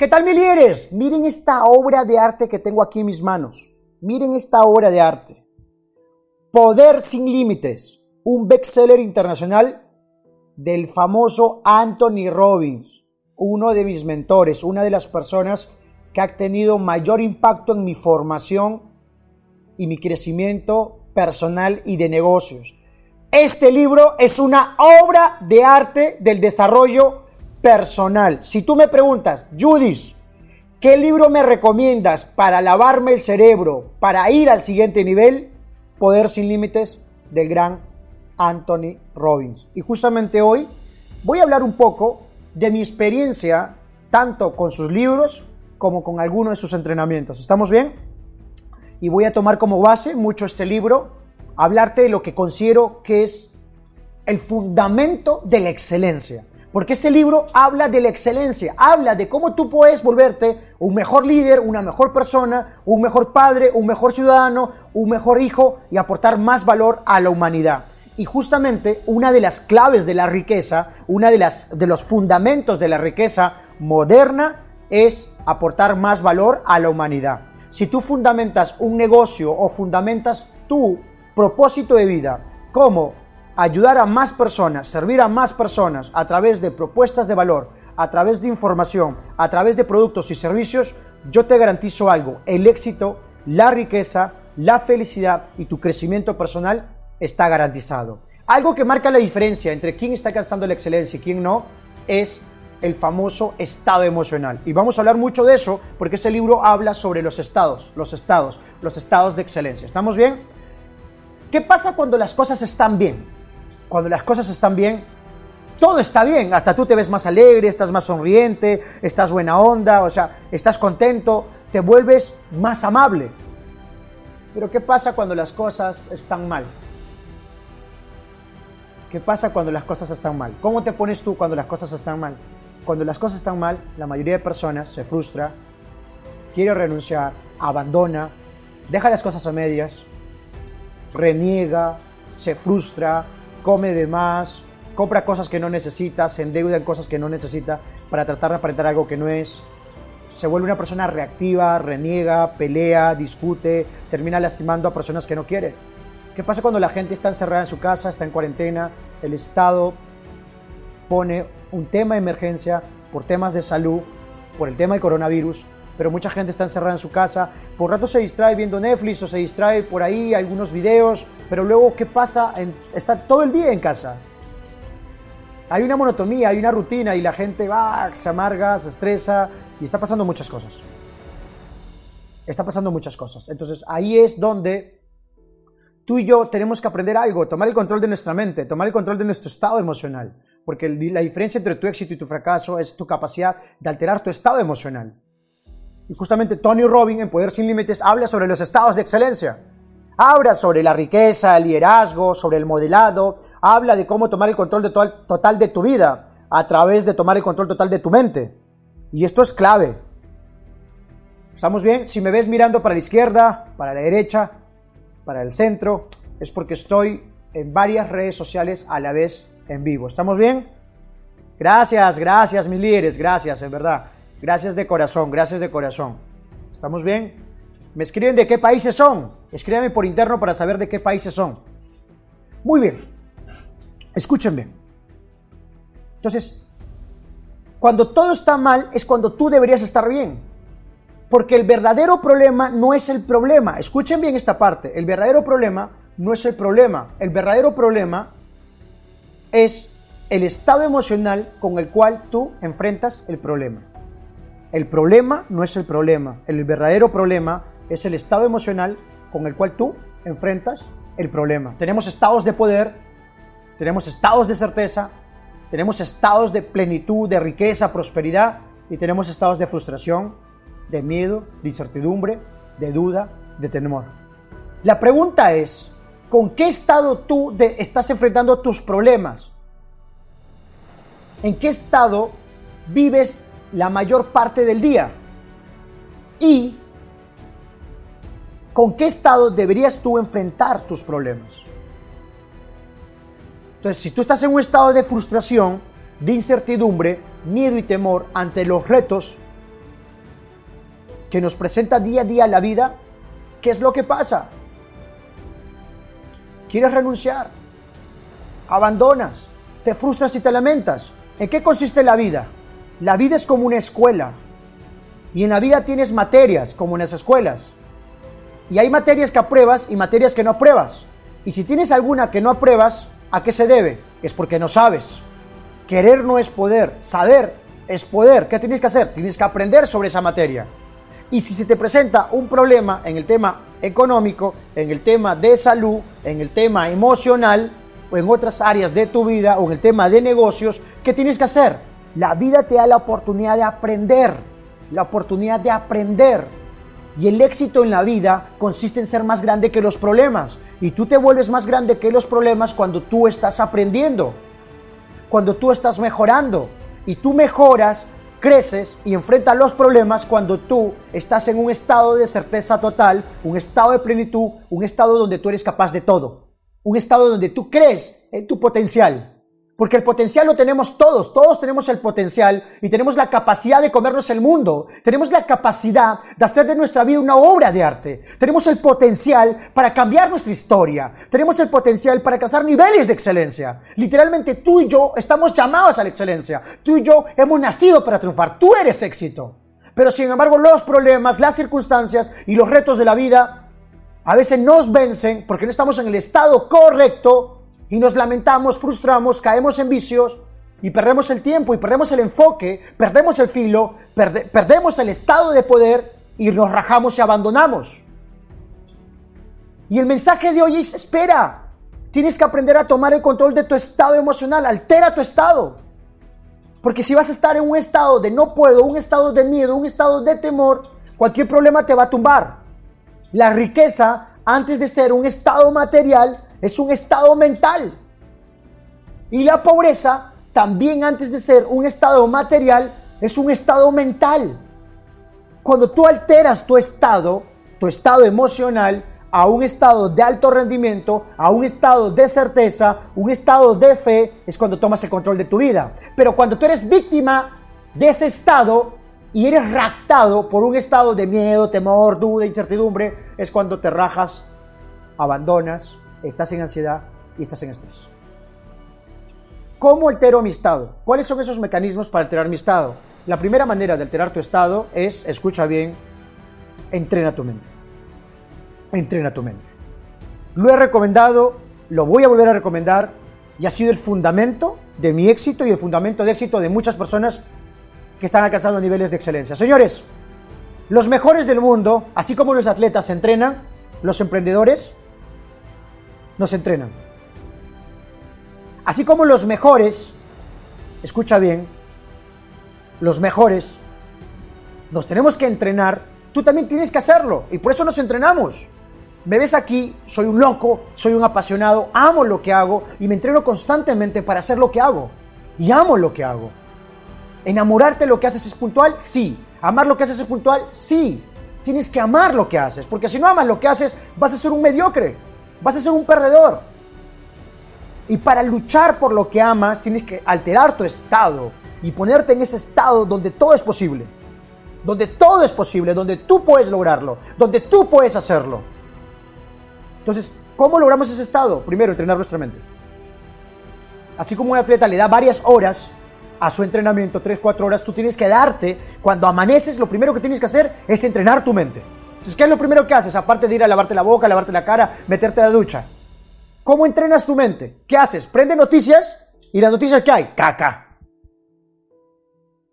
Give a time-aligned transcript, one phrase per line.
[0.00, 0.90] ¿Qué tal, mi líderes?
[0.92, 3.68] Miren esta obra de arte que tengo aquí en mis manos.
[4.00, 5.44] Miren esta obra de arte.
[6.50, 8.00] Poder sin límites.
[8.24, 9.86] Un bestseller internacional
[10.56, 13.04] del famoso Anthony Robbins,
[13.36, 15.68] uno de mis mentores, una de las personas
[16.14, 18.94] que ha tenido mayor impacto en mi formación
[19.76, 22.74] y mi crecimiento personal y de negocios.
[23.30, 27.24] Este libro es una obra de arte del desarrollo
[27.60, 28.42] personal.
[28.42, 30.14] Si tú me preguntas, Judith,
[30.80, 35.50] ¿qué libro me recomiendas para lavarme el cerebro, para ir al siguiente nivel?
[35.98, 37.80] Poder sin límites del gran
[38.36, 39.68] Anthony Robbins.
[39.74, 40.66] Y justamente hoy
[41.22, 42.22] voy a hablar un poco
[42.54, 43.76] de mi experiencia
[44.10, 45.44] tanto con sus libros
[45.78, 47.38] como con algunos de sus entrenamientos.
[47.38, 47.92] ¿Estamos bien?
[49.00, 51.12] Y voy a tomar como base mucho este libro,
[51.56, 53.52] hablarte de lo que considero que es
[54.26, 56.44] el fundamento de la excelencia.
[56.72, 61.26] Porque este libro habla de la excelencia, habla de cómo tú puedes volverte un mejor
[61.26, 66.38] líder, una mejor persona, un mejor padre, un mejor ciudadano, un mejor hijo y aportar
[66.38, 67.86] más valor a la humanidad.
[68.16, 72.78] Y justamente una de las claves de la riqueza, una de, las, de los fundamentos
[72.78, 77.40] de la riqueza moderna es aportar más valor a la humanidad.
[77.70, 81.00] Si tú fundamentas un negocio o fundamentas tu
[81.34, 83.14] propósito de vida como
[83.60, 88.08] ayudar a más personas, servir a más personas a través de propuestas de valor, a
[88.08, 90.94] través de información, a través de productos y servicios,
[91.30, 96.88] yo te garantizo algo, el éxito, la riqueza, la felicidad y tu crecimiento personal
[97.20, 98.20] está garantizado.
[98.46, 101.66] Algo que marca la diferencia entre quién está alcanzando la excelencia y quién no
[102.08, 102.40] es
[102.80, 104.58] el famoso estado emocional.
[104.64, 108.14] Y vamos a hablar mucho de eso porque este libro habla sobre los estados, los
[108.14, 109.84] estados, los estados de excelencia.
[109.84, 110.40] ¿Estamos bien?
[111.52, 113.39] ¿Qué pasa cuando las cosas están bien?
[113.90, 115.02] Cuando las cosas están bien,
[115.80, 120.04] todo está bien, hasta tú te ves más alegre, estás más sonriente, estás buena onda,
[120.04, 123.32] o sea, estás contento, te vuelves más amable.
[124.54, 126.66] Pero ¿qué pasa cuando las cosas están mal?
[129.10, 130.54] ¿Qué pasa cuando las cosas están mal?
[130.62, 132.36] ¿Cómo te pones tú cuando las cosas están mal?
[132.84, 135.50] Cuando las cosas están mal, la mayoría de personas se frustra,
[136.54, 138.30] quiere renunciar, abandona,
[138.88, 139.96] deja las cosas a medias,
[141.12, 141.98] reniega,
[142.36, 143.24] se frustra,
[143.62, 144.62] come de más,
[144.94, 148.56] compra cosas que no necesita, se endeuda en cosas que no necesita para tratar de
[148.56, 149.62] aparentar algo que no es,
[150.32, 155.74] se vuelve una persona reactiva, reniega, pelea, discute, termina lastimando a personas que no quiere.
[156.34, 158.90] ¿Qué pasa cuando la gente está encerrada en su casa, está en cuarentena,
[159.22, 159.92] el Estado
[161.08, 162.82] pone un tema de emergencia
[163.12, 164.00] por temas de salud,
[164.56, 165.64] por el tema del coronavirus,
[166.00, 169.26] pero mucha gente está encerrada en su casa, por rato se distrae viendo Netflix o
[169.26, 172.54] se distrae por ahí algunos videos, pero luego ¿qué pasa?
[172.94, 174.16] está todo el día en casa.
[175.68, 179.84] Hay una monotonía, hay una rutina y la gente va, se amarga, se estresa y
[179.84, 180.80] está pasando muchas cosas.
[182.46, 183.46] Está pasando muchas cosas.
[183.50, 185.02] Entonces ahí es donde
[186.06, 188.94] tú y yo tenemos que aprender algo, tomar el control de nuestra mente, tomar el
[188.94, 190.34] control de nuestro estado emocional,
[190.64, 194.30] porque la diferencia entre tu éxito y tu fracaso es tu capacidad de alterar tu
[194.30, 195.14] estado emocional.
[196.10, 199.60] Y justamente Tony Robbins en Poder Sin Límites habla sobre los estados de excelencia.
[200.16, 204.92] Habla sobre la riqueza, el liderazgo, sobre el modelado, habla de cómo tomar el control
[204.92, 208.58] total de tu vida a través de tomar el control total de tu mente.
[209.12, 209.98] Y esto es clave.
[211.54, 212.08] ¿Estamos bien?
[212.08, 214.50] Si me ves mirando para la izquierda, para la derecha,
[215.24, 216.08] para el centro,
[216.40, 217.22] es porque estoy
[217.54, 220.08] en varias redes sociales a la vez en vivo.
[220.08, 220.68] ¿Estamos bien?
[221.56, 224.06] Gracias, gracias mis líderes, gracias, en verdad.
[224.42, 226.16] Gracias de corazón, gracias de corazón.
[226.72, 227.34] ¿Estamos bien?
[227.94, 229.32] Me escriben de qué países son.
[229.52, 231.58] Escríbanme por interno para saber de qué países son.
[232.64, 233.00] Muy bien.
[234.14, 234.68] Escúchenme.
[236.16, 236.62] Entonces,
[237.78, 240.40] cuando todo está mal es cuando tú deberías estar bien.
[241.28, 243.78] Porque el verdadero problema no es el problema.
[243.78, 244.98] Escuchen bien esta parte.
[244.98, 247.14] El verdadero problema no es el problema.
[247.18, 248.30] El verdadero problema
[249.52, 249.90] es
[250.28, 253.89] el estado emocional con el cual tú enfrentas el problema.
[254.72, 256.42] El problema no es el problema.
[256.46, 258.96] El verdadero problema es el estado emocional
[259.32, 261.74] con el cual tú enfrentas el problema.
[261.76, 262.94] Tenemos estados de poder,
[263.78, 265.10] tenemos estados de certeza,
[265.70, 270.34] tenemos estados de plenitud, de riqueza, prosperidad y tenemos estados de frustración,
[270.88, 272.38] de miedo, de incertidumbre,
[272.78, 274.04] de duda, de temor.
[274.84, 275.92] La pregunta es,
[276.28, 279.52] ¿con qué estado tú estás enfrentando tus problemas?
[281.42, 282.30] ¿En qué estado
[282.86, 285.10] vives la mayor parte del día?
[286.38, 286.76] ¿Y
[288.72, 291.52] con qué estado deberías tú enfrentar tus problemas?
[293.76, 295.80] Entonces, si tú estás en un estado de frustración,
[296.20, 299.36] de incertidumbre, miedo y temor ante los retos
[301.30, 302.96] que nos presenta día a día la vida,
[303.62, 304.48] ¿qué es lo que pasa?
[306.70, 307.50] ¿Quieres renunciar?
[308.68, 309.32] Abandonas,
[309.82, 311.10] te frustras y te lamentas.
[311.38, 312.46] ¿En qué consiste la vida?
[313.00, 314.32] La vida es como una escuela.
[315.32, 317.66] Y en la vida tienes materias, como en las escuelas.
[318.68, 321.06] Y hay materias que apruebas y materias que no apruebas.
[321.46, 324.00] Y si tienes alguna que no apruebas, ¿a qué se debe?
[324.22, 325.22] Es porque no sabes.
[325.88, 327.54] Querer no es poder, saber
[327.88, 328.48] es poder.
[328.48, 329.14] ¿Qué tienes que hacer?
[329.14, 330.66] Tienes que aprender sobre esa materia.
[331.30, 335.56] Y si se te presenta un problema en el tema económico, en el tema de
[335.56, 337.72] salud, en el tema emocional
[338.10, 341.38] o en otras áreas de tu vida o en el tema de negocios, ¿qué tienes
[341.38, 341.89] que hacer?
[342.16, 344.34] La vida te da la oportunidad de aprender,
[344.90, 346.46] la oportunidad de aprender.
[347.18, 350.58] Y el éxito en la vida consiste en ser más grande que los problemas.
[350.80, 354.34] Y tú te vuelves más grande que los problemas cuando tú estás aprendiendo,
[355.28, 356.68] cuando tú estás mejorando.
[357.06, 358.06] Y tú mejoras
[358.40, 363.56] creces y enfrentas los problemas cuando tú estás en un estado de certeza total, un
[363.56, 366.48] estado de plenitud, un estado donde tú eres capaz de todo,
[366.82, 369.39] un estado donde tú crees en tu potencial.
[369.80, 373.90] Porque el potencial lo tenemos todos, todos tenemos el potencial y tenemos la capacidad de
[373.90, 378.20] comernos el mundo, tenemos la capacidad de hacer de nuestra vida una obra de arte,
[378.38, 383.80] tenemos el potencial para cambiar nuestra historia, tenemos el potencial para alcanzar niveles de excelencia.
[383.96, 388.20] Literalmente tú y yo estamos llamados a la excelencia, tú y yo hemos nacido para
[388.20, 389.54] triunfar, tú eres éxito.
[389.94, 393.70] Pero sin embargo los problemas, las circunstancias y los retos de la vida
[394.24, 397.59] a veces nos vencen porque no estamos en el estado correcto
[397.90, 400.38] y nos lamentamos, frustramos, caemos en vicios
[400.80, 405.64] y perdemos el tiempo y perdemos el enfoque, perdemos el filo, perdemos el estado de
[405.64, 408.02] poder y nos rajamos y abandonamos.
[409.88, 411.64] Y el mensaje de hoy es, espera,
[412.12, 415.76] tienes que aprender a tomar el control de tu estado emocional, altera tu estado.
[416.80, 419.74] Porque si vas a estar en un estado de no puedo, un estado de miedo,
[419.74, 420.88] un estado de temor,
[421.18, 422.60] cualquier problema te va a tumbar.
[423.32, 427.98] La riqueza, antes de ser un estado material, es un estado mental.
[429.30, 434.58] Y la pobreza, también antes de ser un estado material, es un estado mental.
[435.62, 437.42] Cuando tú alteras tu estado,
[437.78, 443.30] tu estado emocional, a un estado de alto rendimiento, a un estado de certeza, un
[443.30, 445.92] estado de fe, es cuando tomas el control de tu vida.
[446.16, 447.56] Pero cuando tú eres víctima
[447.94, 448.94] de ese estado
[449.32, 454.44] y eres raptado por un estado de miedo, temor, duda, incertidumbre, es cuando te rajas,
[455.16, 457.02] abandonas, estás en ansiedad
[457.38, 458.08] y estás en estrés.
[459.78, 460.96] ¿Cómo altero mi estado?
[461.04, 462.96] ¿Cuáles son esos mecanismos para alterar mi estado?
[463.26, 465.94] La primera manera de alterar tu estado es, escucha bien,
[466.90, 467.64] entrena tu mente.
[468.92, 469.64] Entrena tu mente.
[470.54, 471.56] Lo he recomendado,
[471.88, 473.10] lo voy a volver a recomendar
[473.58, 476.96] y ha sido el fundamento de mi éxito y el fundamento de éxito de muchas
[476.96, 477.40] personas
[478.18, 479.56] que están alcanzando niveles de excelencia.
[479.56, 480.02] Señores,
[480.90, 483.62] los mejores del mundo, así como los atletas entrenan,
[484.02, 484.92] los emprendedores
[486.40, 486.88] nos entrenan.
[488.86, 490.10] Así como los mejores,
[491.02, 491.66] escucha bien,
[492.98, 493.78] los mejores,
[494.90, 496.00] nos tenemos que entrenar,
[496.32, 497.44] tú también tienes que hacerlo.
[497.50, 498.66] Y por eso nos entrenamos.
[499.26, 503.16] Me ves aquí, soy un loco, soy un apasionado, amo lo que hago y me
[503.16, 505.10] entreno constantemente para hacer lo que hago.
[505.58, 506.50] Y amo lo que hago.
[507.44, 508.96] ¿Enamorarte de lo que haces es puntual?
[509.00, 509.38] Sí.
[509.60, 510.68] ¿Amar lo que haces es puntual?
[510.70, 511.22] Sí.
[511.62, 514.38] Tienes que amar lo que haces, porque si no amas lo que haces, vas a
[514.38, 515.28] ser un mediocre
[515.60, 516.60] vas a ser un perdedor.
[518.08, 521.52] Y para luchar por lo que amas, tienes que alterar tu estado
[521.82, 524.04] y ponerte en ese estado donde todo es posible.
[524.84, 528.62] Donde todo es posible, donde tú puedes lograrlo, donde tú puedes hacerlo.
[529.98, 531.60] Entonces, ¿cómo logramos ese estado?
[531.60, 532.58] Primero, entrenar nuestra mente.
[534.18, 535.90] Así como un atleta le da varias horas
[536.40, 540.20] a su entrenamiento, 3, 4 horas, tú tienes que darte, cuando amaneces, lo primero que
[540.20, 541.82] tienes que hacer es entrenar tu mente.
[542.20, 543.16] Entonces, ¿qué es lo primero que haces?
[543.16, 545.86] Aparte de ir a lavarte la boca, lavarte la cara, meterte a la ducha.
[546.62, 547.82] ¿Cómo entrenas tu mente?
[547.88, 548.26] ¿Qué haces?
[548.26, 549.16] Prende noticias
[549.54, 550.98] y las noticias que hay, caca.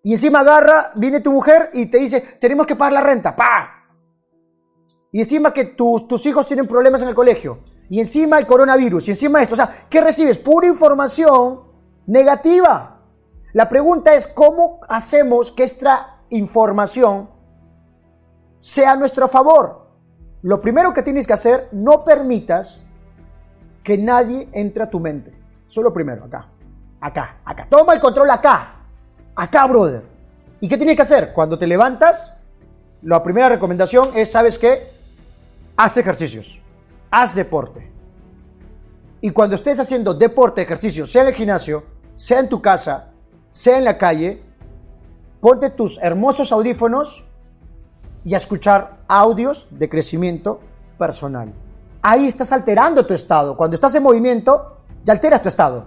[0.03, 3.85] Y encima agarra, viene tu mujer y te dice, tenemos que pagar la renta, pa.
[5.13, 7.63] Y encima que tus hijos tienen problemas en el colegio.
[7.89, 9.07] Y encima el coronavirus.
[9.07, 9.53] Y encima esto.
[9.53, 10.37] O sea, ¿qué recibes?
[10.37, 11.61] Pura información
[12.05, 13.01] negativa.
[13.53, 17.36] La pregunta es, ¿cómo hacemos que esta información
[18.57, 19.87] sea a nuestro favor.
[20.41, 22.81] Lo primero que tienes que hacer, no permitas
[23.83, 25.33] que nadie entre a tu mente.
[25.67, 26.47] Solo primero, acá,
[26.99, 27.67] acá, acá.
[27.69, 28.83] Toma el control acá,
[29.35, 30.03] acá, brother.
[30.59, 31.33] ¿Y qué tienes que hacer?
[31.33, 32.35] Cuando te levantas,
[33.03, 34.91] la primera recomendación es, ¿sabes qué?
[35.75, 36.59] Haz ejercicios,
[37.11, 37.91] haz deporte.
[39.21, 41.83] Y cuando estés haciendo deporte, ejercicio, sea en el gimnasio,
[42.15, 43.11] sea en tu casa,
[43.51, 44.41] sea en la calle,
[45.39, 47.26] ponte tus hermosos audífonos
[48.27, 50.59] y a escuchar audios de crecimiento
[50.97, 51.53] personal.
[52.01, 53.55] Ahí estás alterando tu estado.
[53.55, 55.85] Cuando estás en movimiento, ya alteras tu estado.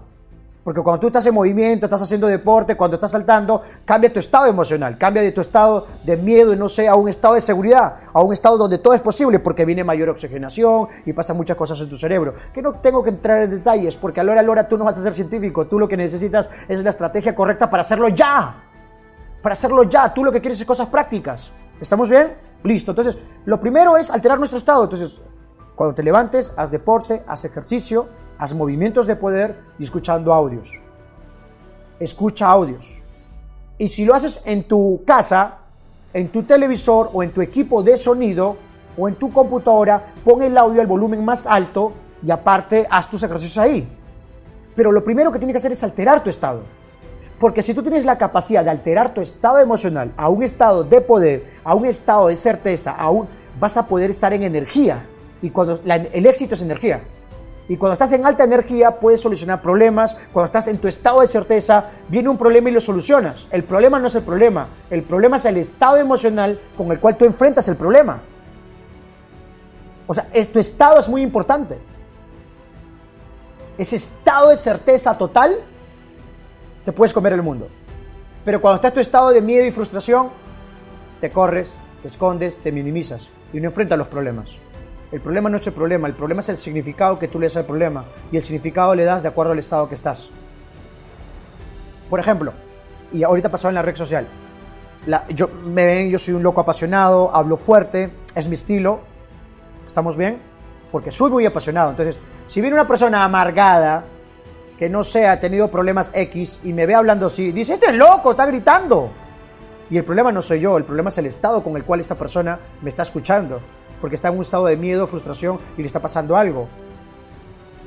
[0.64, 4.46] Porque cuando tú estás en movimiento, estás haciendo deporte, cuando estás saltando, cambia tu estado
[4.46, 8.22] emocional, cambia de tu estado de miedo no sé, a un estado de seguridad, a
[8.22, 11.90] un estado donde todo es posible porque viene mayor oxigenación y pasan muchas cosas en
[11.90, 12.32] tu cerebro.
[12.54, 14.78] Que no tengo que entrar en detalles porque a la hora a la hora tú
[14.78, 18.08] no vas a ser científico, tú lo que necesitas es la estrategia correcta para hacerlo
[18.08, 18.64] ya.
[19.42, 21.52] Para hacerlo ya, tú lo que quieres es cosas prácticas.
[21.80, 22.34] ¿Estamos bien?
[22.62, 22.92] Listo.
[22.92, 24.84] Entonces, lo primero es alterar nuestro estado.
[24.84, 25.22] Entonces,
[25.74, 28.08] cuando te levantes, haz deporte, haz ejercicio,
[28.38, 30.80] haz movimientos de poder y escuchando audios.
[31.98, 33.02] Escucha audios.
[33.78, 35.58] Y si lo haces en tu casa,
[36.12, 38.56] en tu televisor o en tu equipo de sonido
[38.96, 43.22] o en tu computadora, pon el audio al volumen más alto y aparte haz tus
[43.22, 43.88] ejercicios ahí.
[44.76, 46.60] Pero lo primero que tienes que hacer es alterar tu estado.
[47.40, 51.00] Porque si tú tienes la capacidad de alterar tu estado emocional a un estado de
[51.00, 53.10] poder, a un estado de certeza, a
[53.58, 55.06] vas a poder estar en energía.
[55.40, 57.00] Y cuando el éxito es energía.
[57.66, 60.14] Y cuando estás en alta energía puedes solucionar problemas.
[60.34, 63.48] Cuando estás en tu estado de certeza, viene un problema y lo solucionas.
[63.50, 64.68] El problema no es el problema.
[64.90, 68.20] El problema es el estado emocional con el cual tú enfrentas el problema.
[70.06, 71.78] O sea, tu estado es muy importante.
[73.78, 75.56] Ese estado de certeza total,
[76.84, 77.68] te puedes comer el mundo.
[78.44, 80.30] Pero cuando estás en tu estado de miedo y frustración,
[81.20, 81.70] te corres,
[82.02, 84.50] te escondes, te minimizas y no enfrentas los problemas.
[85.12, 87.56] El problema no es el problema, el problema es el significado que tú le das
[87.56, 90.30] al problema y el significado le das de acuerdo al estado que estás.
[92.08, 92.52] Por ejemplo,
[93.12, 94.26] y ahorita pasado en la red social,
[95.30, 99.00] yo, me ven, yo soy un loco apasionado, hablo fuerte, es mi estilo,
[99.86, 100.38] ¿estamos bien?
[100.92, 101.90] Porque soy muy apasionado.
[101.90, 104.04] Entonces, si viene una persona amargada,
[104.80, 107.94] que no sé, ha tenido problemas X y me ve hablando así, dice, este es
[107.94, 109.10] loco, está gritando.
[109.90, 112.14] Y el problema no soy yo, el problema es el estado con el cual esta
[112.14, 113.60] persona me está escuchando
[114.00, 116.66] porque está en un estado de miedo, frustración y le está pasando algo.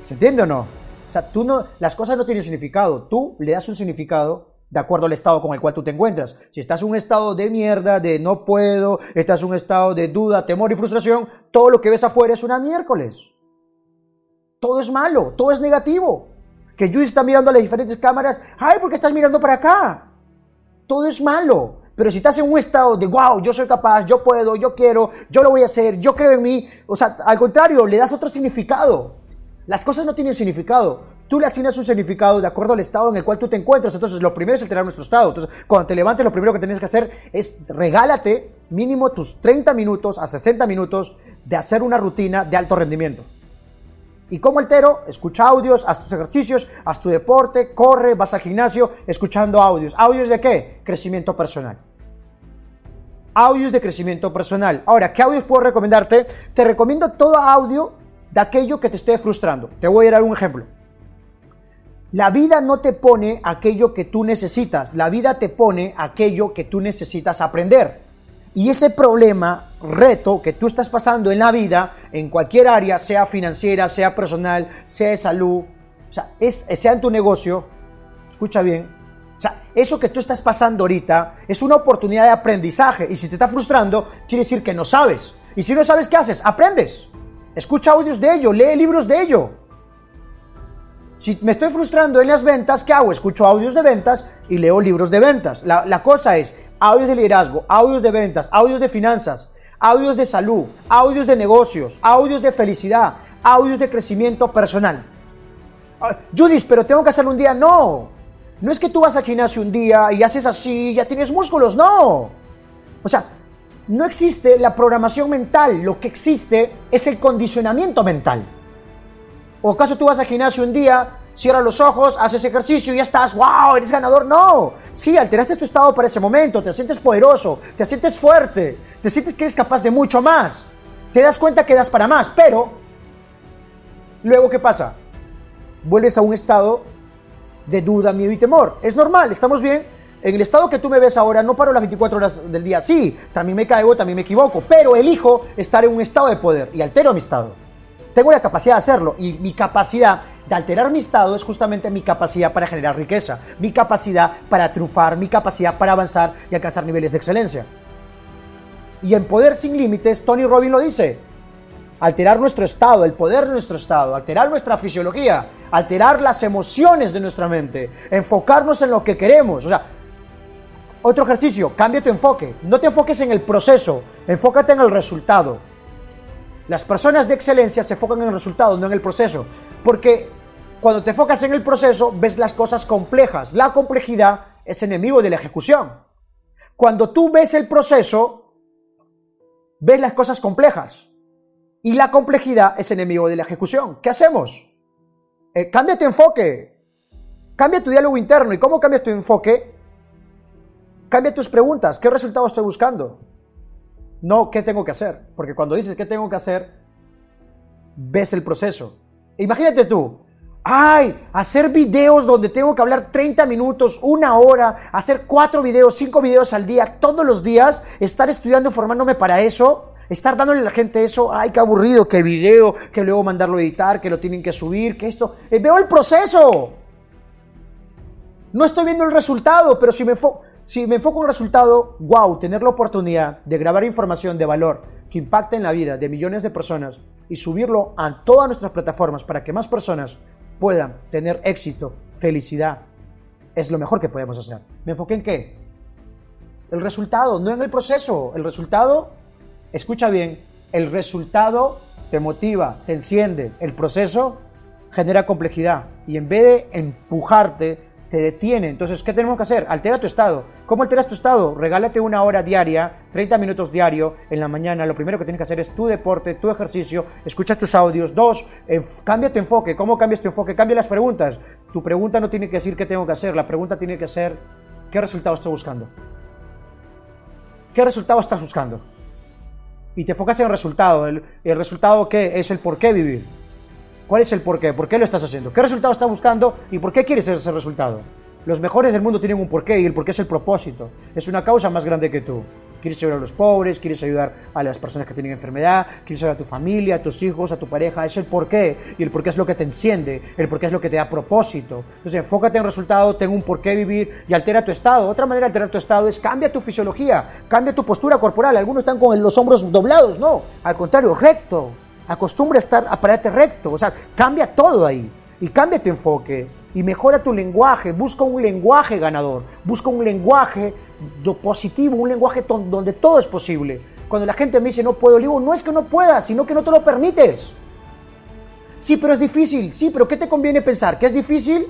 [0.02, 0.60] ¿Se entiende o no?
[0.60, 4.80] O sea, tú no, las cosas no tienen significado, tú le das un significado de
[4.80, 6.38] acuerdo al estado con el cual tú te encuentras.
[6.52, 10.10] Si estás en un estado de mierda, de no puedo, estás en un estado de
[10.10, 13.18] duda, temor y frustración, todo lo que ves afuera es una miércoles.
[14.60, 16.33] Todo es malo, todo es negativo.
[16.76, 20.06] Que Juice está mirando a las diferentes cámaras, ay, ¿por qué estás mirando para acá?
[20.88, 21.76] Todo es malo.
[21.96, 25.12] Pero si estás en un estado de, wow, yo soy capaz, yo puedo, yo quiero,
[25.30, 28.12] yo lo voy a hacer, yo creo en mí, o sea, al contrario, le das
[28.14, 29.14] otro significado.
[29.68, 31.14] Las cosas no tienen significado.
[31.28, 33.94] Tú le asignas un significado de acuerdo al estado en el cual tú te encuentras.
[33.94, 35.30] Entonces, lo primero es alterar nuestro estado.
[35.30, 39.74] Entonces, cuando te levantes, lo primero que tienes que hacer es regálate mínimo tus 30
[39.74, 41.16] minutos a 60 minutos
[41.46, 43.24] de hacer una rutina de alto rendimiento.
[44.34, 45.02] ¿Y cómo altero?
[45.06, 49.94] Escucha audios, haz tus ejercicios, haz tu deporte, corre, vas al gimnasio, escuchando audios.
[49.96, 50.82] ¿Audios de qué?
[50.84, 51.78] Crecimiento personal.
[53.36, 54.82] Audios de crecimiento personal.
[54.88, 56.26] Ahora, ¿qué audios puedo recomendarte?
[56.52, 57.94] Te recomiendo todo audio
[58.32, 59.70] de aquello que te esté frustrando.
[59.80, 60.66] Te voy a dar un ejemplo.
[62.12, 66.64] La vida no te pone aquello que tú necesitas, la vida te pone aquello que
[66.64, 68.02] tú necesitas aprender.
[68.56, 73.26] Y ese problema, reto que tú estás pasando en la vida, en cualquier área, sea
[73.26, 75.64] financiera, sea personal, sea de salud,
[76.10, 77.66] o sea, es, sea en tu negocio,
[78.30, 78.88] escucha bien,
[79.36, 83.28] o sea, eso que tú estás pasando ahorita es una oportunidad de aprendizaje y si
[83.28, 85.34] te está frustrando, quiere decir que no sabes.
[85.56, 87.08] Y si no sabes qué haces, aprendes.
[87.56, 89.52] Escucha audios de ello, lee libros de ello.
[91.18, 93.12] Si me estoy frustrando en las ventas, ¿qué hago?
[93.12, 95.64] Escucho audios de ventas y leo libros de ventas.
[95.64, 99.50] La, la cosa es, audios de liderazgo, audios de ventas, audios de finanzas,
[99.80, 105.06] audios de salud, audios de negocios, audios de felicidad, audios de crecimiento personal.
[106.02, 107.54] Ah, Judith, pero tengo que hacerlo un día.
[107.54, 108.10] No,
[108.60, 111.74] no es que tú vas al gimnasio un día y haces así, ya tienes músculos,
[111.74, 112.30] no.
[113.02, 113.24] O sea,
[113.88, 118.44] no existe la programación mental, lo que existe es el condicionamiento mental.
[119.62, 123.04] ¿O acaso tú vas al gimnasio un día cierras los ojos, haces ejercicio y ya
[123.04, 124.26] estás, wow, eres ganador.
[124.26, 129.10] No, sí, alteraste tu estado para ese momento, te sientes poderoso, te sientes fuerte, te
[129.10, 130.64] sientes que eres capaz de mucho más,
[131.12, 132.72] te das cuenta que das para más, pero
[134.24, 134.94] luego ¿qué pasa?
[135.84, 136.84] Vuelves a un estado
[137.66, 138.78] de duda, miedo y temor.
[138.82, 139.86] Es normal, estamos bien.
[140.22, 142.80] En el estado que tú me ves ahora, no paro las 24 horas del día.
[142.80, 146.70] Sí, también me caigo, también me equivoco, pero elijo estar en un estado de poder
[146.74, 147.52] y altero mi estado.
[148.14, 152.02] Tengo la capacidad de hacerlo y mi capacidad de alterar mi estado es justamente mi
[152.02, 157.12] capacidad para generar riqueza, mi capacidad para triunfar, mi capacidad para avanzar y alcanzar niveles
[157.12, 157.66] de excelencia.
[159.02, 161.20] Y en Poder sin Límites, Tony Robbins lo dice,
[162.00, 167.20] alterar nuestro estado, el poder de nuestro estado, alterar nuestra fisiología, alterar las emociones de
[167.20, 169.66] nuestra mente, enfocarnos en lo que queremos.
[169.66, 169.82] O sea,
[171.06, 172.56] Otro ejercicio, cambia tu enfoque.
[172.64, 175.58] No te enfoques en el proceso, enfócate en el resultado.
[176.68, 179.46] Las personas de excelencia se enfocan en el resultado, no en el proceso.
[179.84, 180.30] Porque
[180.80, 183.54] cuando te enfocas en el proceso, ves las cosas complejas.
[183.54, 185.92] La complejidad es enemigo de la ejecución.
[186.76, 188.54] Cuando tú ves el proceso,
[189.80, 191.08] ves las cosas complejas.
[191.82, 194.00] Y la complejidad es enemigo de la ejecución.
[194.02, 194.70] ¿Qué hacemos?
[195.54, 196.82] Eh, cambia tu enfoque.
[197.58, 198.54] Cambia tu diálogo interno.
[198.54, 199.76] ¿Y cómo cambias tu enfoque?
[201.10, 202.00] Cambia tus preguntas.
[202.00, 203.20] ¿Qué resultado estoy buscando?
[204.24, 205.20] No, ¿qué tengo que hacer?
[205.36, 206.72] Porque cuando dices qué tengo que hacer,
[207.98, 208.98] ves el proceso.
[209.38, 210.22] Imagínate tú,
[210.64, 216.22] ay, hacer videos donde tengo que hablar 30 minutos, una hora, hacer cuatro videos, cinco
[216.22, 220.72] videos al día, todos los días, estar estudiando, formándome para eso, estar dándole a la
[220.72, 224.42] gente eso, ay, qué aburrido, qué video, que luego mandarlo a editar, que lo tienen
[224.42, 225.36] que subir, que esto.
[225.52, 226.72] Eh, veo el proceso.
[228.54, 230.16] No estoy viendo el resultado, pero si me
[230.66, 234.84] si me enfoco en un resultado, wow, tener la oportunidad de grabar información de valor
[235.10, 239.24] que impacte en la vida de millones de personas y subirlo a todas nuestras plataformas
[239.24, 240.18] para que más personas
[240.60, 242.80] puedan tener éxito, felicidad,
[243.56, 244.60] es lo mejor que podemos hacer.
[244.86, 245.56] ¿Me enfoqué en qué?
[246.72, 248.32] El resultado, no en el proceso.
[248.36, 249.12] El resultado,
[249.72, 251.80] escucha bien, el resultado
[252.10, 253.52] te motiva, te enciende.
[253.60, 254.38] El proceso
[254.92, 255.86] genera complejidad.
[256.08, 257.80] Y en vez de empujarte,
[258.14, 258.70] te detiene.
[258.70, 259.66] Entonces, ¿qué tenemos que hacer?
[259.68, 260.44] Altera tu estado.
[260.68, 261.56] ¿Cómo alteras tu estado?
[261.56, 264.86] Regálate una hora diaria, 30 minutos diario en la mañana.
[264.86, 268.14] Lo primero que tienes que hacer es tu deporte, tu ejercicio, escucha tus audios.
[268.14, 268.46] Dos,
[269.04, 269.76] cambia tu enfoque.
[269.76, 270.54] ¿Cómo cambias tu enfoque?
[270.54, 271.40] Cambia las preguntas.
[271.72, 273.36] Tu pregunta no tiene que decir qué tengo que hacer.
[273.36, 274.38] La pregunta tiene que ser
[274.92, 275.90] qué resultado estoy buscando.
[277.74, 278.80] ¿Qué resultado estás buscando?
[279.96, 281.08] Y te enfocas en el resultado.
[281.08, 282.40] ¿El, el resultado qué?
[282.40, 283.43] Es el por qué vivir.
[284.14, 284.74] ¿Cuál es el porqué?
[284.74, 285.52] ¿Por qué lo estás haciendo?
[285.52, 288.02] ¿Qué resultado estás buscando y por qué quieres ese resultado?
[288.46, 290.92] Los mejores del mundo tienen un porqué y el porqué es el propósito.
[291.16, 292.44] Es una causa más grande que tú.
[292.80, 296.36] Quieres ayudar a los pobres, quieres ayudar a las personas que tienen enfermedad, quieres ayudar
[296.36, 298.06] a tu familia, a tus hijos, a tu pareja.
[298.06, 298.78] Es el porqué.
[299.00, 301.10] Y el porqué es lo que te enciende, el porqué es lo que te da
[301.10, 301.84] propósito.
[301.98, 305.10] Entonces enfócate en el resultado, ten un porqué vivir y altera tu estado.
[305.10, 308.56] Otra manera de alterar tu estado es cambia tu fisiología, cambia tu postura corporal.
[308.58, 310.44] Algunos están con los hombros doblados, no.
[310.64, 311.72] Al contrario, recto.
[312.08, 315.10] Acostumbra a estar, a pararte recto, o sea, cambia todo ahí.
[315.40, 317.92] Y cambia tu enfoque y mejora tu lenguaje.
[317.92, 319.44] Busca un lenguaje ganador.
[319.64, 320.74] Busca un lenguaje
[321.42, 323.82] positivo, un lenguaje donde todo es posible.
[324.08, 326.54] Cuando la gente me dice no puedo, digo, no es que no puedas, sino que
[326.54, 327.50] no te lo permites.
[328.80, 329.74] Sí, pero es difícil.
[329.74, 331.00] Sí, pero ¿qué te conviene pensar?
[331.00, 331.68] ¿Que es difícil?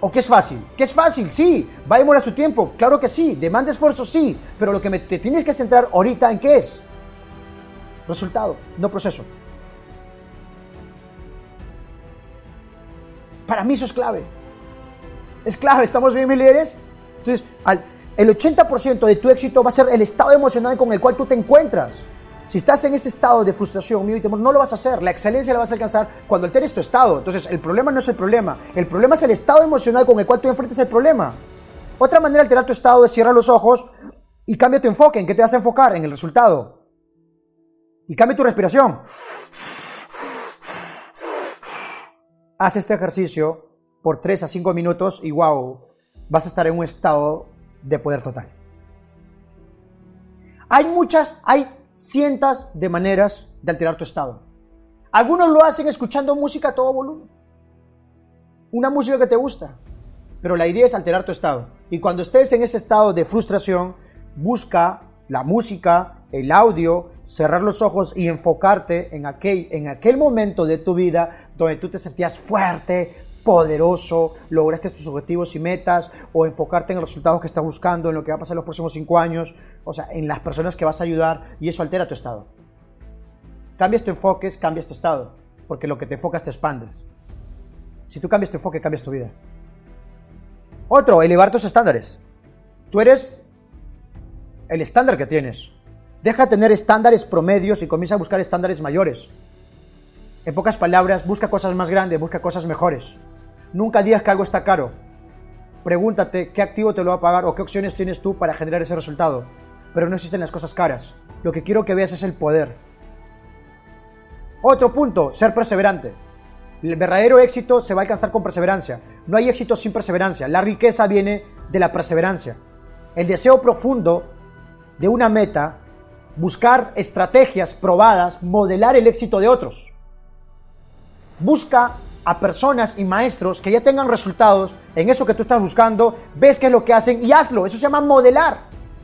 [0.00, 0.58] ¿O que es fácil?
[0.76, 1.28] ¿Que es fácil?
[1.28, 1.68] Sí.
[1.90, 2.72] ¿Va a demorar su tiempo?
[2.76, 3.34] Claro que sí.
[3.34, 4.04] ¿Demanda esfuerzo?
[4.04, 4.38] Sí.
[4.58, 6.80] Pero lo que te tienes que centrar ahorita en qué es
[8.08, 9.22] Resultado, no proceso.
[13.46, 14.24] Para mí eso es clave.
[15.44, 16.76] Es clave, ¿estamos bien, mis líderes?
[17.18, 17.46] Entonces,
[18.16, 21.26] el 80% de tu éxito va a ser el estado emocional con el cual tú
[21.26, 22.04] te encuentras.
[22.46, 25.02] Si estás en ese estado de frustración, miedo y temor, no lo vas a hacer.
[25.02, 27.18] La excelencia la vas a alcanzar cuando alteres tu estado.
[27.18, 28.56] Entonces, el problema no es el problema.
[28.74, 31.34] El problema es el estado emocional con el cual tú enfrentas el problema.
[31.98, 33.84] Otra manera de alterar tu estado es cierra los ojos
[34.46, 35.20] y cambia tu enfoque.
[35.20, 35.94] ¿En qué te vas a enfocar?
[35.94, 36.77] En el resultado.
[38.08, 39.00] Y cambia tu respiración.
[42.58, 43.68] Haz este ejercicio
[44.02, 45.78] por 3 a 5 minutos y wow,
[46.28, 47.46] vas a estar en un estado
[47.82, 48.48] de poder total.
[50.70, 54.42] Hay muchas, hay cientos de maneras de alterar tu estado.
[55.12, 57.28] Algunos lo hacen escuchando música a todo volumen.
[58.70, 59.76] Una música que te gusta.
[60.40, 61.68] Pero la idea es alterar tu estado.
[61.90, 63.96] Y cuando estés en ese estado de frustración,
[64.36, 70.64] busca la música, el audio, cerrar los ojos y enfocarte en aquel, en aquel momento
[70.64, 76.44] de tu vida donde tú te sentías fuerte, poderoso, lograste tus objetivos y metas, o
[76.44, 78.64] enfocarte en los resultados que estás buscando, en lo que va a pasar en los
[78.64, 82.06] próximos cinco años, o sea, en las personas que vas a ayudar, y eso altera
[82.06, 82.46] tu estado.
[83.78, 85.32] Cambias tu enfoque, cambias tu estado,
[85.66, 87.06] porque lo que te enfocas te expandes.
[88.06, 89.30] Si tú cambias tu enfoque, cambias tu vida.
[90.88, 92.18] Otro, elevar tus estándares.
[92.90, 93.40] Tú eres
[94.68, 95.70] el estándar que tienes.
[96.22, 99.28] Deja de tener estándares promedios y comienza a buscar estándares mayores.
[100.44, 103.16] En pocas palabras, busca cosas más grandes, busca cosas mejores.
[103.72, 104.90] Nunca digas que algo está caro.
[105.84, 108.82] Pregúntate qué activo te lo va a pagar o qué opciones tienes tú para generar
[108.82, 109.44] ese resultado.
[109.94, 111.14] Pero no existen las cosas caras.
[111.42, 112.74] Lo que quiero que veas es el poder.
[114.62, 116.14] Otro punto, ser perseverante.
[116.82, 119.00] El verdadero éxito se va a alcanzar con perseverancia.
[119.26, 120.48] No hay éxito sin perseverancia.
[120.48, 122.56] La riqueza viene de la perseverancia.
[123.14, 124.32] El deseo profundo
[124.98, 125.78] de una meta,
[126.38, 129.92] buscar estrategias probadas, modelar el éxito de otros.
[131.40, 136.16] Busca a personas y maestros que ya tengan resultados en eso que tú estás buscando,
[136.34, 137.66] ves qué es lo que hacen y hazlo.
[137.66, 138.60] Eso se llama modelar,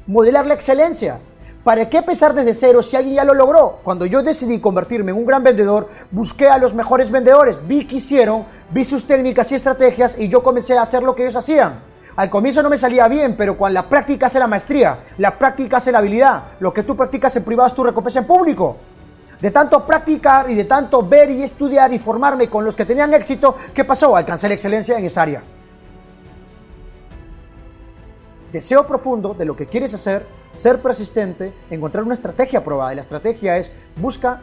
[0.06, 1.20] modelar la excelencia.
[1.64, 3.80] ¿Para qué empezar desde cero si alguien ya lo logró?
[3.82, 7.96] Cuando yo decidí convertirme en un gran vendedor, busqué a los mejores vendedores, vi qué
[7.96, 11.93] hicieron, vi sus técnicas y estrategias y yo comencé a hacer lo que ellos hacían.
[12.16, 15.78] Al comienzo no me salía bien, pero cuando la práctica hace la maestría, la práctica
[15.78, 16.44] hace la habilidad.
[16.60, 18.76] Lo que tú practicas en privado es tu recompensa en público.
[19.40, 23.12] De tanto practicar y de tanto ver y estudiar y formarme con los que tenían
[23.14, 24.16] éxito, ¿qué pasó?
[24.16, 25.42] Alcancé la excelencia en esa área.
[28.52, 30.24] Deseo profundo de lo que quieres hacer
[30.54, 32.92] ser persistente, encontrar una estrategia probada.
[32.92, 34.40] Y la estrategia es busca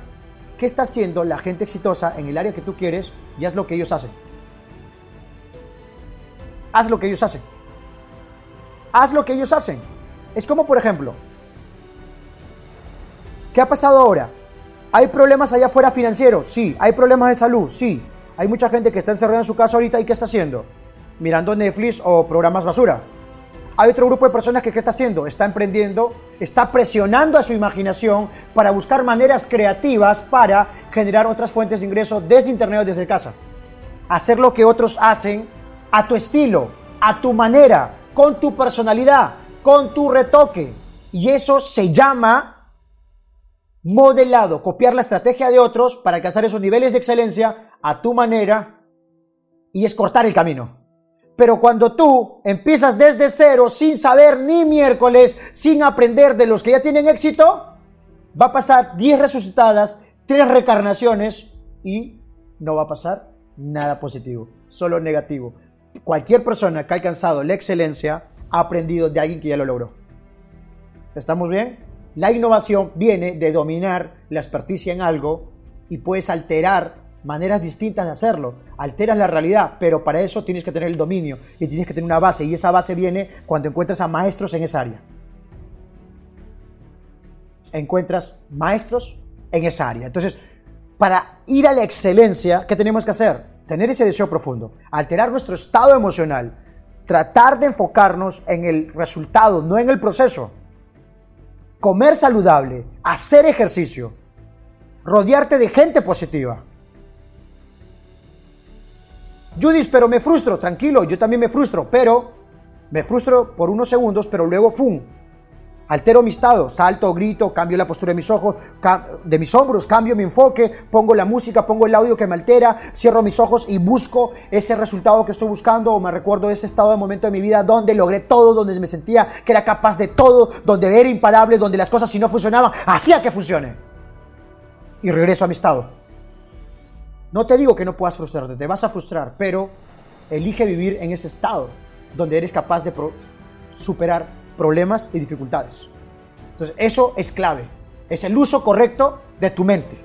[0.57, 3.65] qué está haciendo la gente exitosa en el área que tú quieres y haz lo
[3.65, 4.11] que ellos hacen.
[6.73, 7.41] Haz lo que ellos hacen.
[8.91, 9.79] Haz lo que ellos hacen.
[10.35, 11.13] Es como, por ejemplo,
[13.53, 14.29] ¿qué ha pasado ahora?
[14.91, 16.47] ¿Hay problemas allá afuera financieros?
[16.47, 16.75] Sí.
[16.79, 17.69] ¿Hay problemas de salud?
[17.69, 18.01] Sí.
[18.37, 20.65] Hay mucha gente que está encerrada en su casa ahorita y ¿qué está haciendo?
[21.19, 23.01] Mirando Netflix o programas basura.
[23.77, 25.27] Hay otro grupo de personas que ¿qué está haciendo?
[25.27, 31.79] Está emprendiendo, está presionando a su imaginación para buscar maneras creativas para generar otras fuentes
[31.79, 33.33] de ingreso desde internet o desde casa.
[34.09, 35.47] Hacer lo que otros hacen
[35.89, 40.73] a tu estilo, a tu manera, con tu personalidad, con tu retoque.
[41.11, 42.61] Y eso se llama
[43.83, 48.81] modelado, copiar la estrategia de otros para alcanzar esos niveles de excelencia a tu manera
[49.73, 50.77] y es cortar el camino.
[51.35, 56.71] Pero cuando tú empiezas desde cero, sin saber ni miércoles, sin aprender de los que
[56.71, 57.77] ya tienen éxito,
[58.39, 61.47] va a pasar 10 resucitadas, 3 recarnaciones
[61.83, 62.21] y
[62.59, 65.55] no va a pasar nada positivo, solo negativo.
[66.03, 69.93] Cualquier persona que ha alcanzado la excelencia ha aprendido de alguien que ya lo logró.
[71.15, 71.79] ¿Estamos bien?
[72.15, 75.51] La innovación viene de dominar la experticia en algo
[75.89, 78.55] y puedes alterar maneras distintas de hacerlo.
[78.77, 82.05] Alteras la realidad, pero para eso tienes que tener el dominio y tienes que tener
[82.05, 82.45] una base.
[82.45, 84.99] Y esa base viene cuando encuentras a maestros en esa área.
[87.71, 89.17] Encuentras maestros
[89.51, 90.07] en esa área.
[90.07, 90.37] Entonces,
[90.97, 93.43] para ir a la excelencia, ¿qué tenemos que hacer?
[93.71, 96.51] Tener ese deseo profundo, alterar nuestro estado emocional,
[97.05, 100.51] tratar de enfocarnos en el resultado, no en el proceso.
[101.79, 104.11] Comer saludable, hacer ejercicio,
[105.05, 106.61] rodearte de gente positiva
[109.57, 112.29] Judith, pero me frustro, tranquilo, yo también me frustro, pero
[112.91, 114.99] me frustro por unos segundos, pero luego, ¡fum!
[115.91, 118.55] Altero mi estado, salto, grito, cambio la postura de mis ojos,
[119.25, 122.93] de mis hombros, cambio mi enfoque, pongo la música, pongo el audio que me altera,
[122.95, 126.91] cierro mis ojos y busco ese resultado que estoy buscando o me recuerdo ese estado
[126.91, 130.07] de momento de mi vida donde logré todo, donde me sentía que era capaz de
[130.07, 133.75] todo, donde era imparable, donde las cosas si no funcionaban, hacía que funcione.
[135.03, 135.89] Y regreso a mi estado.
[137.33, 139.69] No te digo que no puedas frustrarte, te vas a frustrar, pero
[140.29, 141.67] elige vivir en ese estado
[142.15, 142.93] donde eres capaz de
[143.77, 145.87] superar problemas y dificultades.
[146.51, 147.63] Entonces, eso es clave.
[148.07, 149.97] Es el uso correcto de tu mente.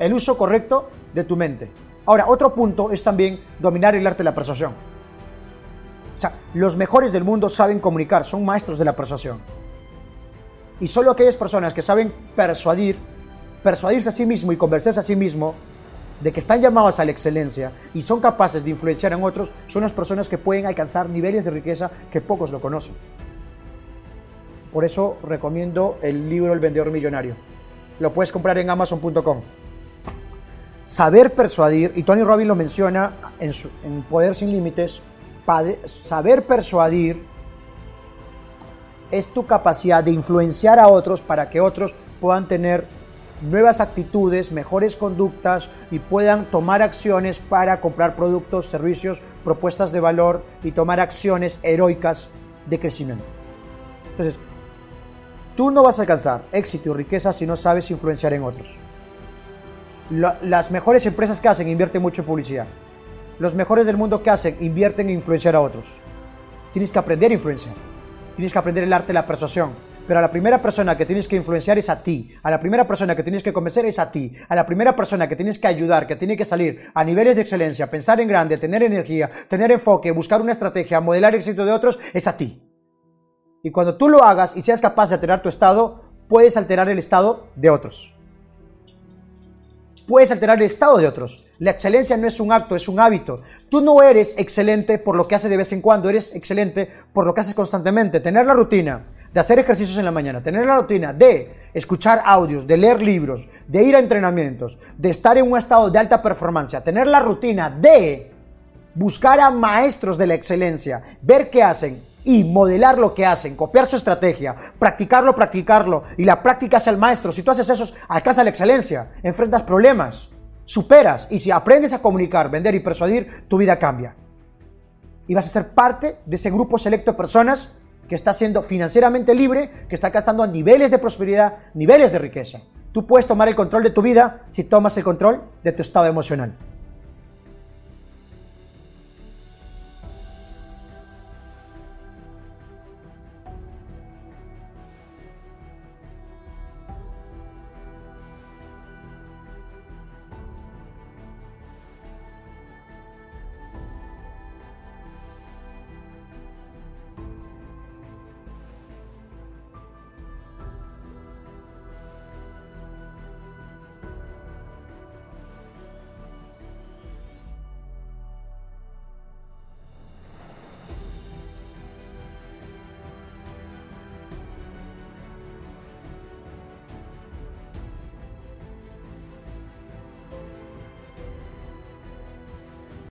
[0.00, 1.70] El uso correcto de tu mente.
[2.06, 4.72] Ahora, otro punto es también dominar el arte de la persuasión.
[6.16, 9.38] O sea, los mejores del mundo saben comunicar, son maestros de la persuasión.
[10.80, 12.98] Y solo aquellas personas que saben persuadir,
[13.62, 15.54] persuadirse a sí mismo y convencerse a sí mismo,
[16.20, 19.82] de que están llamados a la excelencia y son capaces de influenciar en otros, son
[19.82, 22.94] las personas que pueden alcanzar niveles de riqueza que pocos lo conocen.
[24.72, 27.36] Por eso recomiendo el libro El vendedor millonario.
[28.00, 29.40] Lo puedes comprar en amazon.com.
[30.88, 33.52] Saber persuadir, y Tony Robbins lo menciona en,
[33.84, 35.00] en Poder sin Límites,
[35.84, 37.22] saber persuadir
[39.10, 42.86] es tu capacidad de influenciar a otros para que otros puedan tener
[43.42, 50.44] nuevas actitudes, mejores conductas y puedan tomar acciones para comprar productos, servicios, propuestas de valor
[50.62, 52.28] y tomar acciones heroicas
[52.66, 53.24] de crecimiento.
[54.10, 54.38] Entonces,
[55.56, 58.76] tú no vas a alcanzar éxito y riqueza si no sabes influenciar en otros.
[60.10, 62.66] las mejores empresas que hacen invierten mucho en publicidad.
[63.38, 65.94] Los mejores del mundo que hacen invierten en influenciar a otros.
[66.72, 67.74] Tienes que aprender a influenciar.
[68.36, 69.70] Tienes que aprender el arte de la persuasión
[70.06, 72.30] pero a la primera persona que tienes que influenciar es a ti.
[72.42, 74.32] A la primera persona que tienes que convencer es a ti.
[74.48, 77.42] A la primera persona que tienes que ayudar, que tiene que salir a niveles de
[77.42, 81.72] excelencia, pensar en grande, tener energía, tener enfoque, buscar una estrategia, modelar el éxito de
[81.72, 82.62] otros, es a ti.
[83.62, 86.98] Y cuando tú lo hagas y seas capaz de alterar tu estado, puedes alterar el
[86.98, 88.14] estado de otros.
[90.06, 91.42] Puedes alterar el estado de otros.
[91.58, 93.40] La excelencia no es un acto, es un hábito.
[93.70, 97.24] Tú no eres excelente por lo que haces de vez en cuando, eres excelente por
[97.26, 98.20] lo que haces constantemente.
[98.20, 102.68] Tener la rutina, de hacer ejercicios en la mañana, tener la rutina de escuchar audios,
[102.68, 106.80] de leer libros, de ir a entrenamientos, de estar en un estado de alta performance,
[106.84, 108.30] tener la rutina de
[108.94, 113.90] buscar a maestros de la excelencia, ver qué hacen y modelar lo que hacen, copiar
[113.90, 117.32] su estrategia, practicarlo, practicarlo, y la práctica es el maestro.
[117.32, 120.28] Si tú haces eso, alcanzas la excelencia, enfrentas problemas,
[120.64, 124.14] superas, y si aprendes a comunicar, vender y persuadir, tu vida cambia.
[125.26, 127.72] Y vas a ser parte de ese grupo selecto de personas
[128.08, 132.60] que está siendo financieramente libre, que está alcanzando niveles de prosperidad, niveles de riqueza.
[132.92, 136.06] Tú puedes tomar el control de tu vida si tomas el control de tu estado
[136.06, 136.54] emocional.